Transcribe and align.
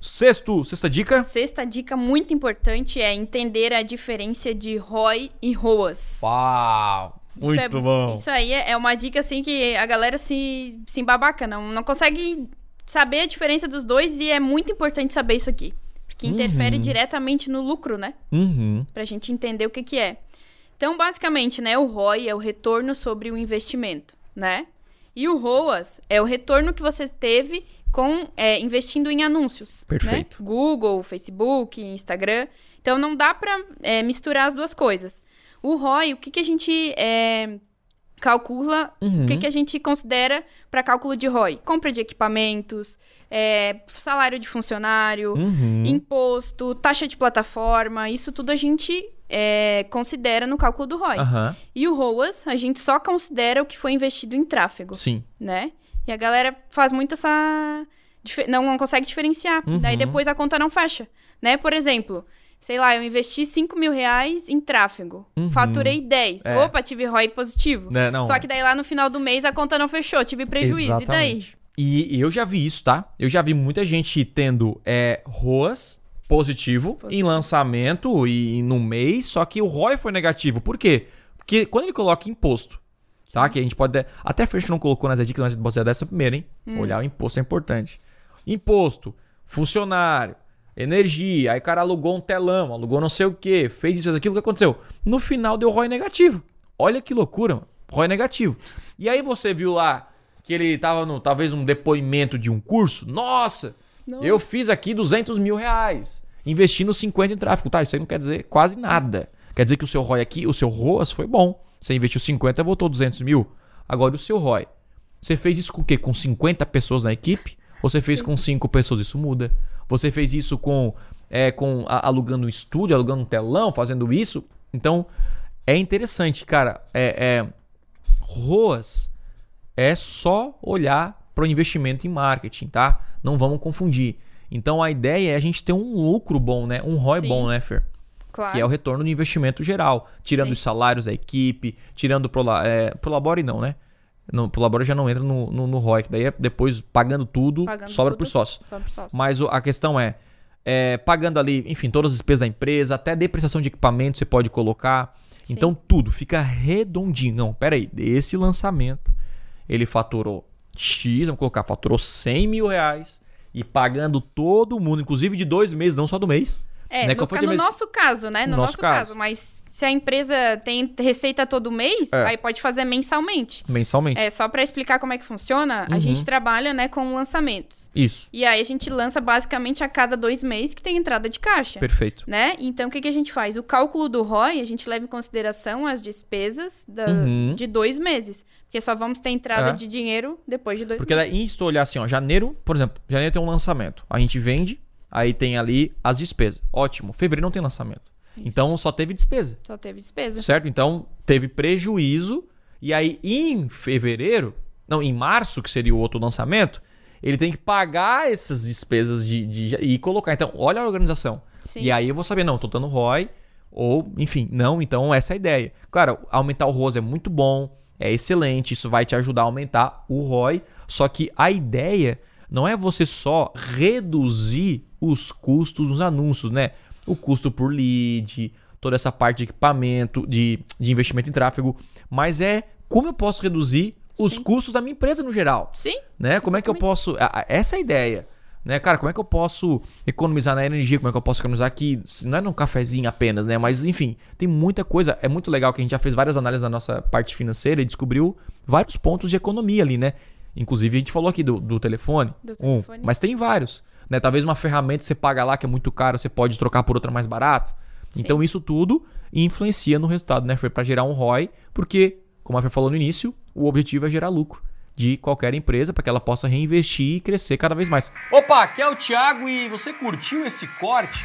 Sexto, 0.00 0.64
sexta 0.64 0.88
dica. 0.88 1.22
Sexta 1.22 1.64
dica 1.66 1.96
muito 1.96 2.32
importante 2.32 3.00
é 3.00 3.12
entender 3.14 3.72
a 3.74 3.82
diferença 3.82 4.54
de 4.54 4.76
ROI 4.76 5.30
e 5.42 5.52
ROAS. 5.52 6.18
Uau! 6.22 7.20
Muito 7.36 7.52
isso 7.52 7.60
é, 7.60 7.68
bom. 7.68 8.14
Isso 8.14 8.30
aí 8.30 8.52
é 8.52 8.76
uma 8.76 8.94
dica 8.94 9.20
assim 9.20 9.42
que 9.42 9.76
a 9.76 9.86
galera 9.86 10.16
se, 10.18 10.78
se 10.86 11.00
embabaca, 11.00 11.46
não, 11.46 11.68
não 11.68 11.82
consegue 11.82 12.48
saber 12.86 13.20
a 13.20 13.26
diferença 13.26 13.68
dos 13.68 13.84
dois 13.84 14.18
e 14.18 14.30
é 14.30 14.40
muito 14.40 14.72
importante 14.72 15.12
saber 15.12 15.34
isso 15.36 15.48
aqui. 15.50 15.72
Porque 16.06 16.26
interfere 16.26 16.76
Uhum. 16.76 16.82
diretamente 16.82 17.50
no 17.50 17.62
lucro, 17.62 17.96
né? 17.96 18.14
Uhum. 18.32 18.84
Pra 18.92 19.04
gente 19.04 19.30
entender 19.32 19.64
o 19.66 19.70
que 19.70 19.82
que 19.82 19.98
é. 19.98 20.16
Então, 20.76 20.96
basicamente, 20.96 21.60
né, 21.62 21.78
o 21.78 21.86
ROI 21.86 22.28
é 22.28 22.34
o 22.34 22.38
retorno 22.38 22.94
sobre 22.94 23.30
o 23.30 23.36
investimento, 23.36 24.14
né? 24.34 24.66
E 25.14 25.28
o 25.28 25.36
ROAS 25.36 26.00
é 26.08 26.20
o 26.20 26.24
retorno 26.24 26.72
que 26.72 26.82
você 26.82 27.08
teve 27.08 27.64
com 27.92 28.28
é, 28.36 28.58
investindo 28.60 29.10
em 29.10 29.22
anúncios. 29.22 29.84
Perfeito. 29.84 30.42
Né? 30.42 30.48
Google, 30.48 31.02
Facebook, 31.02 31.80
Instagram. 31.80 32.46
Então, 32.80 32.98
não 32.98 33.14
dá 33.14 33.34
pra 33.34 33.62
é, 33.82 34.02
misturar 34.02 34.48
as 34.48 34.54
duas 34.54 34.72
coisas. 34.72 35.22
O 35.62 35.76
ROI, 35.76 36.14
o 36.14 36.16
que, 36.16 36.30
que 36.30 36.40
a 36.40 36.44
gente 36.44 36.94
é, 36.96 37.58
calcula, 38.20 38.92
Uhum. 39.00 39.24
o 39.24 39.26
que, 39.26 39.36
que 39.38 39.46
a 39.46 39.50
gente 39.50 39.78
considera 39.80 40.44
para 40.70 40.82
cálculo 40.82 41.16
de 41.16 41.26
ROI? 41.26 41.58
Compra 41.64 41.90
de 41.90 42.00
equipamentos, 42.00 42.98
é, 43.30 43.80
salário 43.88 44.38
de 44.38 44.48
funcionário, 44.48 45.34
Uhum. 45.34 45.84
imposto, 45.86 46.74
taxa 46.74 47.08
de 47.08 47.16
plataforma, 47.16 48.10
isso 48.10 48.30
tudo 48.32 48.50
a 48.50 48.56
gente 48.56 48.92
é, 49.32 49.86
considera 49.90 50.46
no 50.46 50.56
cálculo 50.56 50.86
do 50.88 50.96
ROI. 50.98 51.18
Aham. 51.18 51.56
E 51.74 51.86
o 51.86 51.94
ROAS, 51.94 52.46
a 52.48 52.56
gente 52.56 52.78
só 52.80 52.98
considera 52.98 53.62
o 53.62 53.66
que 53.66 53.78
foi 53.78 53.92
investido 53.92 54.34
em 54.34 54.44
tráfego, 54.44 54.94
Sim. 54.94 55.22
né? 55.38 55.70
E 56.06 56.12
a 56.12 56.16
galera 56.16 56.56
faz 56.70 56.90
muito 56.90 57.14
essa... 57.14 57.86
Não, 58.48 58.64
não 58.64 58.76
consegue 58.76 59.06
diferenciar. 59.06 59.62
Uhum. 59.66 59.78
Daí 59.78 59.96
depois 59.96 60.26
a 60.26 60.34
conta 60.34 60.58
não 60.58 60.68
fecha, 60.68 61.06
né? 61.40 61.56
Por 61.56 61.72
exemplo, 61.72 62.24
sei 62.60 62.78
lá, 62.78 62.94
eu 62.94 63.02
investi 63.02 63.46
5 63.46 63.78
mil 63.78 63.90
reais 63.90 64.48
em 64.48 64.60
tráfego. 64.60 65.26
Uhum. 65.36 65.50
Faturei 65.50 66.00
10. 66.00 66.44
É. 66.44 66.58
Opa, 66.58 66.82
tive 66.82 67.06
ROI 67.06 67.28
positivo. 67.30 67.90
Né, 67.90 68.10
não. 68.10 68.24
Só 68.26 68.38
que 68.38 68.46
daí 68.46 68.62
lá 68.62 68.74
no 68.74 68.84
final 68.84 69.08
do 69.08 69.18
mês 69.18 69.44
a 69.44 69.52
conta 69.52 69.78
não 69.78 69.88
fechou, 69.88 70.24
tive 70.24 70.44
prejuízo. 70.44 71.02
E 71.02 71.06
daí? 71.06 71.32
Exatamente. 71.32 71.58
E, 71.78 72.20
eu 72.20 72.30
já 72.30 72.44
vi 72.44 72.66
isso, 72.66 72.84
tá? 72.84 73.10
Eu 73.18 73.30
já 73.30 73.40
vi 73.40 73.54
muita 73.54 73.86
gente 73.86 74.22
tendo 74.24 74.78
é, 74.84 75.22
ROAS 75.24 75.98
positivo, 76.28 76.94
Positivo. 76.94 77.12
em 77.12 77.24
lançamento 77.24 78.26
e 78.26 78.62
no 78.62 78.78
mês, 78.78 79.24
só 79.24 79.44
que 79.46 79.62
o 79.62 79.66
ROI 79.66 79.96
foi 79.96 80.12
negativo. 80.12 80.60
Por 80.60 80.76
quê? 80.76 81.06
Porque 81.38 81.64
quando 81.64 81.84
ele 81.84 81.92
coloca 81.94 82.28
imposto, 82.28 82.78
tá? 83.32 83.48
Que 83.48 83.58
a 83.58 83.62
gente 83.62 83.74
pode. 83.74 84.04
Até 84.22 84.42
a 84.42 84.46
Fresh 84.46 84.68
não 84.68 84.78
colocou 84.78 85.08
nas 85.08 85.26
dicas, 85.26 85.42
mas 85.42 85.56
você 85.56 85.82
dessa 85.82 86.04
primeiro, 86.04 86.36
hein? 86.36 86.46
Hum. 86.66 86.80
Olhar 86.80 87.00
o 87.00 87.02
imposto 87.02 87.38
é 87.38 87.42
importante. 87.42 88.00
Imposto, 88.46 89.14
funcionário, 89.46 90.36
energia, 90.76 91.52
aí 91.52 91.58
o 91.58 91.62
cara 91.62 91.80
alugou 91.80 92.16
um 92.16 92.20
telão, 92.20 92.72
alugou 92.72 93.00
não 93.00 93.08
sei 93.08 93.26
o 93.26 93.32
que, 93.32 93.68
fez 93.68 93.96
isso, 93.96 94.04
fez 94.04 94.16
aquilo, 94.16 94.32
o 94.32 94.36
que 94.36 94.40
aconteceu? 94.40 94.78
No 95.04 95.18
final 95.18 95.56
deu 95.56 95.70
ROI 95.70 95.88
negativo. 95.88 96.42
Olha 96.78 97.00
que 97.00 97.12
loucura, 97.12 97.56
mano. 97.56 97.68
ROI 97.92 98.08
negativo. 98.08 98.56
E 98.98 99.08
aí 99.08 99.20
você 99.22 99.52
viu 99.52 99.72
lá 99.72 100.08
que 100.42 100.54
ele 100.54 100.78
tava 100.78 101.04
no, 101.04 101.20
talvez 101.20 101.52
um 101.52 101.64
depoimento 101.64 102.38
de 102.38 102.50
um 102.50 102.60
curso. 102.60 103.08
Nossa, 103.08 103.74
Nossa. 104.06 104.24
eu 104.24 104.38
fiz 104.38 104.68
aqui 104.68 104.94
200 104.94 105.38
mil 105.38 105.56
reais, 105.56 106.24
investindo 106.46 106.94
50 106.94 107.34
em 107.34 107.36
tráfego. 107.36 107.68
Tá, 107.68 107.82
isso 107.82 107.96
aí 107.96 108.00
não 108.00 108.06
quer 108.06 108.18
dizer 108.18 108.44
quase 108.44 108.78
nada. 108.78 109.28
Quer 109.54 109.64
dizer 109.64 109.76
que 109.76 109.84
o 109.84 109.88
seu 109.88 110.02
ROI 110.02 110.20
aqui, 110.20 110.46
o 110.46 110.54
seu 110.54 110.68
ROAS 110.68 111.10
foi 111.12 111.26
bom. 111.26 111.62
Você 111.78 111.94
investiu 111.94 112.20
50, 112.20 112.62
voltou 112.62 112.88
200 112.88 113.20
mil. 113.22 113.46
Agora, 113.88 114.14
o 114.14 114.18
seu 114.18 114.38
ROI, 114.38 114.66
você 115.20 115.36
fez 115.36 115.58
isso 115.58 115.72
com 115.72 115.82
o 115.82 115.84
quê? 115.84 115.98
Com 115.98 116.14
50 116.14 116.64
pessoas 116.66 117.04
na 117.04 117.12
equipe? 117.12 117.58
Ou 117.82 117.90
você 117.90 118.00
fez 118.00 118.22
com 118.22 118.36
5 118.36 118.68
pessoas? 118.68 119.00
Isso 119.00 119.18
muda. 119.18 119.52
Você 119.90 120.10
fez 120.10 120.32
isso 120.32 120.56
com, 120.56 120.94
é, 121.28 121.50
com 121.50 121.84
a- 121.86 122.06
alugando 122.06 122.46
um 122.46 122.48
estúdio, 122.48 122.96
alugando 122.96 123.22
um 123.22 123.26
telão, 123.26 123.70
fazendo 123.72 124.10
isso? 124.12 124.42
Então, 124.72 125.04
é 125.66 125.76
interessante, 125.76 126.44
cara. 126.46 126.80
É, 126.94 127.42
é, 127.44 127.46
ROAS 128.20 129.10
é 129.76 129.94
só 129.94 130.56
olhar 130.62 131.20
para 131.34 131.44
o 131.44 131.46
investimento 131.46 132.06
em 132.06 132.10
marketing, 132.10 132.68
tá? 132.68 133.00
Não 133.22 133.36
vamos 133.36 133.60
confundir. 133.60 134.16
Então, 134.50 134.82
a 134.82 134.90
ideia 134.90 135.32
é 135.32 135.36
a 135.36 135.40
gente 135.40 135.62
ter 135.62 135.72
um 135.72 135.94
lucro 135.94 136.38
bom, 136.40 136.66
né? 136.66 136.80
Um 136.82 136.96
ROI 136.96 137.20
Sim. 137.20 137.28
bom, 137.28 137.48
né, 137.48 137.60
Fer? 137.60 137.84
Claro. 138.32 138.52
Que 138.52 138.60
é 138.60 138.64
o 138.64 138.68
retorno 138.68 139.02
do 139.04 139.10
investimento 139.10 139.62
geral. 139.62 140.08
Tirando 140.22 140.46
Sim. 140.48 140.52
os 140.52 140.58
salários 140.60 141.04
da 141.04 141.12
equipe, 141.12 141.76
tirando 141.94 142.28
pro, 142.28 142.48
é, 142.62 142.92
pro 142.94 143.10
Labore 143.10 143.42
não, 143.42 143.60
né? 143.60 143.74
No, 144.32 144.48
pro 144.48 144.60
Labore 144.60 144.84
já 144.84 144.94
não 144.94 145.08
entra 145.10 145.22
no, 145.22 145.50
no, 145.50 145.66
no 145.66 145.78
ROI, 145.78 146.04
daí 146.08 146.24
é 146.26 146.34
depois 146.38 146.80
pagando 146.80 147.24
tudo, 147.26 147.64
Pagando 147.64 147.90
sobra 147.90 148.12
tudo. 148.12 148.18
por 148.18 148.26
sócio. 148.26 148.60
Só 148.64 148.78
pro 148.78 148.90
sócio. 148.90 149.16
Mas 149.16 149.40
o- 149.40 149.48
a 149.48 149.60
questão 149.60 149.98
é, 149.98 150.16
é, 150.64 150.96
pagando 150.98 151.38
ali, 151.40 151.64
enfim, 151.66 151.90
todas 151.90 152.12
as 152.12 152.18
despesas 152.18 152.40
da 152.40 152.46
empresa, 152.46 152.94
até 152.94 153.16
depreciação 153.16 153.60
de 153.60 153.68
equipamento 153.68 154.18
você 154.18 154.24
pode 154.24 154.48
colocar. 154.50 155.18
Sim. 155.42 155.54
Então 155.54 155.74
tudo 155.74 156.10
fica 156.12 156.40
redondinho. 156.40 157.34
Não, 157.34 157.52
peraí, 157.54 157.88
desse 157.92 158.36
lançamento 158.36 159.10
ele 159.68 159.86
faturou 159.86 160.46
X, 160.76 161.26
vamos 161.26 161.38
colocar, 161.38 161.62
faturou 161.64 161.98
100 161.98 162.46
mil 162.46 162.66
reais 162.66 163.20
e 163.52 163.64
pagando 163.64 164.20
todo 164.20 164.78
mundo, 164.78 165.02
inclusive 165.02 165.36
de 165.36 165.44
dois 165.44 165.72
meses, 165.72 165.96
não 165.96 166.06
só 166.06 166.18
do 166.18 166.26
mês. 166.28 166.60
É, 166.90 167.06
né? 167.06 167.14
no, 167.14 167.26
no 167.42 167.48
mês- 167.48 167.56
nosso 167.62 167.86
caso, 167.86 168.28
né? 168.30 168.44
No, 168.46 168.52
No 168.52 168.56
nosso, 168.58 168.72
nosso 168.72 168.78
caso. 168.78 168.98
caso. 169.10 169.14
Mas 169.16 169.60
se 169.70 169.84
a 169.84 169.90
empresa 169.90 170.34
tem 170.64 170.92
receita 170.98 171.46
todo 171.46 171.70
mês, 171.70 172.12
É. 172.12 172.26
aí 172.26 172.36
pode 172.36 172.60
fazer 172.60 172.84
mensalmente. 172.84 173.62
Mensalmente. 173.68 174.20
É, 174.20 174.28
só 174.28 174.48
pra 174.48 174.62
explicar 174.62 174.98
como 174.98 175.12
é 175.12 175.18
que 175.18 175.24
funciona, 175.24 175.86
a 175.88 175.94
Uhum. 175.94 176.00
gente 176.00 176.24
trabalha, 176.24 176.74
né, 176.74 176.88
com 176.88 177.14
lançamentos. 177.14 177.88
Isso, 177.94 178.28
E 178.32 178.44
aí 178.44 178.60
a 178.60 178.64
gente 178.64 178.90
lança 178.90 179.20
basicamente 179.20 179.82
a 179.84 179.88
cada 179.88 180.16
dois 180.16 180.42
meses 180.42 180.74
que 180.74 180.82
tem 180.82 180.96
entrada 180.96 181.28
de 181.28 181.38
caixa. 181.38 181.78
perfeito. 181.78 182.24
Né? 182.26 182.54
Então, 182.58 182.88
o 182.88 182.90
que, 182.90 183.00
que 183.00 183.08
a 183.08 183.12
gente 183.12 183.32
faz? 183.32 183.56
O 183.56 183.62
cálculo 183.62 184.08
do 184.08 184.22
ROI, 184.22 184.60
a 184.60 184.64
gente 184.66 184.88
leva 184.88 185.04
em 185.04 185.08
consideração 185.08 185.86
as 185.86 186.02
despesas 186.02 186.84
da- 186.88 187.06
Uhum. 187.06 187.54
de 187.54 187.66
dois 187.66 187.98
meses. 187.98 188.44
Porque 188.64 188.80
só 188.80 188.94
vamos 188.94 189.18
ter 189.18 189.30
entrada 189.30 189.70
É. 189.70 189.72
de 189.72 189.86
dinheiro 189.86 190.38
depois 190.46 190.78
de 190.78 190.84
dois 190.84 190.98
Porque 190.98 191.14
meses. 191.14 191.30
daí, 191.32 191.48
se 191.48 191.56
tu 191.58 191.64
olhar 191.64 191.82
assim, 191.82 191.98
ó, 191.98 192.06
janeiro, 192.06 192.56
por 192.64 192.76
exemplo, 192.76 193.02
janeiro 193.08 193.32
tem 193.32 193.40
um 193.42 193.46
lançamento. 193.46 194.04
A 194.10 194.18
gente 194.20 194.38
vende, 194.38 194.80
aí 195.10 195.32
tem 195.34 195.56
ali 195.58 195.92
as 196.02 196.18
despesas. 196.18 196.62
Ótimo. 196.72 197.12
Fevereiro 197.12 197.42
não 197.46 197.50
tem 197.50 197.62
lançamento. 197.62 198.10
Então 198.36 198.76
só 198.76 198.90
teve 198.92 199.12
despesa. 199.12 199.58
Só 199.62 199.76
teve 199.76 199.98
despesa. 200.00 200.40
Certo? 200.40 200.68
Então 200.68 201.06
teve 201.26 201.48
prejuízo. 201.48 202.44
E 202.82 202.94
aí, 202.94 203.18
em 203.22 203.68
fevereiro, 203.68 204.54
não, 204.88 205.02
em 205.02 205.12
março, 205.12 205.62
que 205.62 205.68
seria 205.68 205.94
o 205.94 205.98
outro 205.98 206.18
lançamento, 206.18 206.80
ele 207.22 207.36
tem 207.36 207.50
que 207.50 207.58
pagar 207.58 208.30
essas 208.32 208.64
despesas 208.66 209.26
de, 209.26 209.44
de- 209.44 209.76
e 209.76 209.98
colocar. 209.98 210.32
Então, 210.32 210.50
olha 210.54 210.80
a 210.80 210.86
organização. 210.86 211.42
Sim. 211.60 211.80
E 211.80 211.92
aí 211.92 212.08
eu 212.08 212.14
vou 212.14 212.24
saber, 212.24 212.42
não, 212.42 212.56
tô 212.56 212.66
dando 212.68 212.86
ROI, 212.86 213.28
ou, 213.70 214.10
enfim, 214.16 214.48
não, 214.50 214.80
então 214.80 215.12
essa 215.12 215.32
é 215.32 215.34
a 215.34 215.36
ideia. 215.36 215.72
Claro, 215.90 216.18
aumentar 216.30 216.66
o 216.66 216.70
ROS 216.70 216.96
é 216.96 217.00
muito 217.02 217.28
bom, 217.28 217.78
é 217.98 218.10
excelente, 218.10 218.72
isso 218.72 218.88
vai 218.88 219.04
te 219.04 219.14
ajudar 219.14 219.42
a 219.42 219.44
aumentar 219.44 220.04
o 220.08 220.22
ROI, 220.22 220.62
só 220.88 221.06
que 221.06 221.30
a 221.36 221.50
ideia 221.50 222.18
não 222.50 222.66
é 222.66 222.76
você 222.76 223.06
só 223.06 223.52
reduzir 223.54 224.84
os 225.00 225.30
custos 225.30 225.86
dos 225.86 226.00
anúncios, 226.00 226.50
né? 226.50 226.72
O 227.06 227.14
custo 227.14 227.50
por 227.50 227.72
lead, 227.72 228.52
toda 228.80 228.96
essa 228.96 229.12
parte 229.12 229.38
de 229.38 229.44
equipamento, 229.44 230.26
de, 230.26 230.58
de 230.78 230.90
investimento 230.90 231.28
em 231.28 231.32
tráfego, 231.32 231.76
mas 232.08 232.40
é 232.40 232.64
como 232.88 233.08
eu 233.08 233.12
posso 233.12 233.42
reduzir 233.42 233.94
os 234.18 234.34
Sim. 234.34 234.42
custos 234.42 234.74
da 234.74 234.80
minha 234.80 234.92
empresa 234.92 235.22
no 235.22 235.32
geral 235.32 235.70
Sim. 235.74 235.96
né? 236.18 236.40
Como 236.40 236.56
é 236.56 236.62
que 236.62 236.68
eu 236.68 236.74
Exatamente. 236.74 236.90
posso. 236.90 237.16
Essa 237.48 237.76
é 237.76 237.78
a 237.78 237.80
ideia. 237.80 238.26
Né, 238.62 238.78
cara, 238.78 238.98
como 238.98 239.08
é 239.08 239.12
que 239.14 239.18
eu 239.18 239.24
posso 239.24 239.80
economizar 240.06 240.54
na 240.54 240.66
energia? 240.66 240.98
Como 240.98 241.08
é 241.08 241.12
que 241.12 241.16
eu 241.16 241.22
posso 241.22 241.40
economizar 241.40 241.66
aqui? 241.66 241.98
Não 242.26 242.36
é 242.36 242.40
num 242.42 242.52
cafezinho 242.52 243.08
apenas, 243.08 243.46
né? 243.46 243.56
Mas 243.56 243.86
enfim, 243.86 244.18
tem 244.36 244.46
muita 244.46 244.84
coisa. 244.84 245.18
É 245.22 245.28
muito 245.28 245.50
legal 245.50 245.72
que 245.72 245.80
a 245.80 245.82
gente 245.82 245.92
já 245.92 245.98
fez 245.98 246.14
várias 246.14 246.36
análises 246.36 246.62
na 246.62 246.68
nossa 246.68 247.00
parte 247.00 247.34
financeira 247.34 247.80
e 247.80 247.86
descobriu 247.86 248.36
vários 248.66 248.98
pontos 248.98 249.30
de 249.30 249.36
economia 249.36 249.82
ali, 249.82 249.96
né? 249.96 250.12
Inclusive, 250.56 250.96
a 250.96 251.00
gente 251.00 251.12
falou 251.12 251.28
aqui 251.28 251.42
do, 251.42 251.60
do 251.60 251.78
telefone. 251.78 252.34
Do 252.42 252.52
um, 252.54 252.82
telefone. 252.82 253.00
mas 253.04 253.18
tem 253.18 253.36
vários. 253.36 253.84
Né? 254.08 254.18
Talvez 254.18 254.44
uma 254.44 254.54
ferramenta 254.54 254.98
que 254.98 255.04
você 255.04 255.14
paga 255.14 255.44
lá 255.44 255.56
que 255.56 255.64
é 255.64 255.68
muito 255.68 255.92
caro, 255.92 256.18
você 256.18 256.28
pode 256.28 256.58
trocar 256.58 256.82
por 256.82 256.96
outra 256.96 257.10
mais 257.10 257.26
barato. 257.26 257.74
Sim. 258.08 258.20
Então, 258.20 258.42
isso 258.42 258.60
tudo 258.60 259.06
influencia 259.32 259.98
no 259.98 260.08
resultado, 260.08 260.44
né, 260.44 260.56
Fer? 260.56 260.70
Pra 260.70 260.82
gerar 260.82 261.04
um 261.04 261.12
ROI, 261.12 261.48
porque, 261.72 262.18
como 262.42 262.58
a 262.58 262.62
Fer 262.62 262.70
falou 262.70 262.90
no 262.90 262.96
início, 262.96 263.32
o 263.54 263.66
objetivo 263.66 264.06
é 264.06 264.10
gerar 264.10 264.28
lucro 264.28 264.60
de 264.96 265.16
qualquer 265.16 265.54
empresa 265.54 265.92
para 265.92 266.02
que 266.02 266.10
ela 266.10 266.20
possa 266.20 266.48
reinvestir 266.48 267.16
e 267.16 267.20
crescer 267.20 267.56
cada 267.56 267.74
vez 267.74 267.88
mais. 267.88 268.12
Opa, 268.32 268.62
aqui 268.62 268.82
é 268.82 268.88
o 268.88 268.96
Thiago 268.96 269.48
e 269.48 269.68
você 269.68 269.92
curtiu 269.92 270.44
esse 270.44 270.66
corte? 270.66 271.24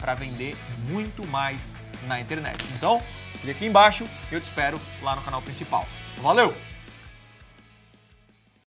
para 0.00 0.14
vender 0.14 0.56
muito 0.88 1.26
mais 1.26 1.74
na 2.06 2.20
internet. 2.20 2.64
Então, 2.74 3.02
clique 3.40 3.50
aqui 3.50 3.66
embaixo, 3.66 4.06
eu 4.30 4.40
te 4.40 4.44
espero 4.44 4.80
lá 5.02 5.16
no 5.16 5.22
canal 5.22 5.42
principal. 5.42 5.86
Valeu! 6.18 6.54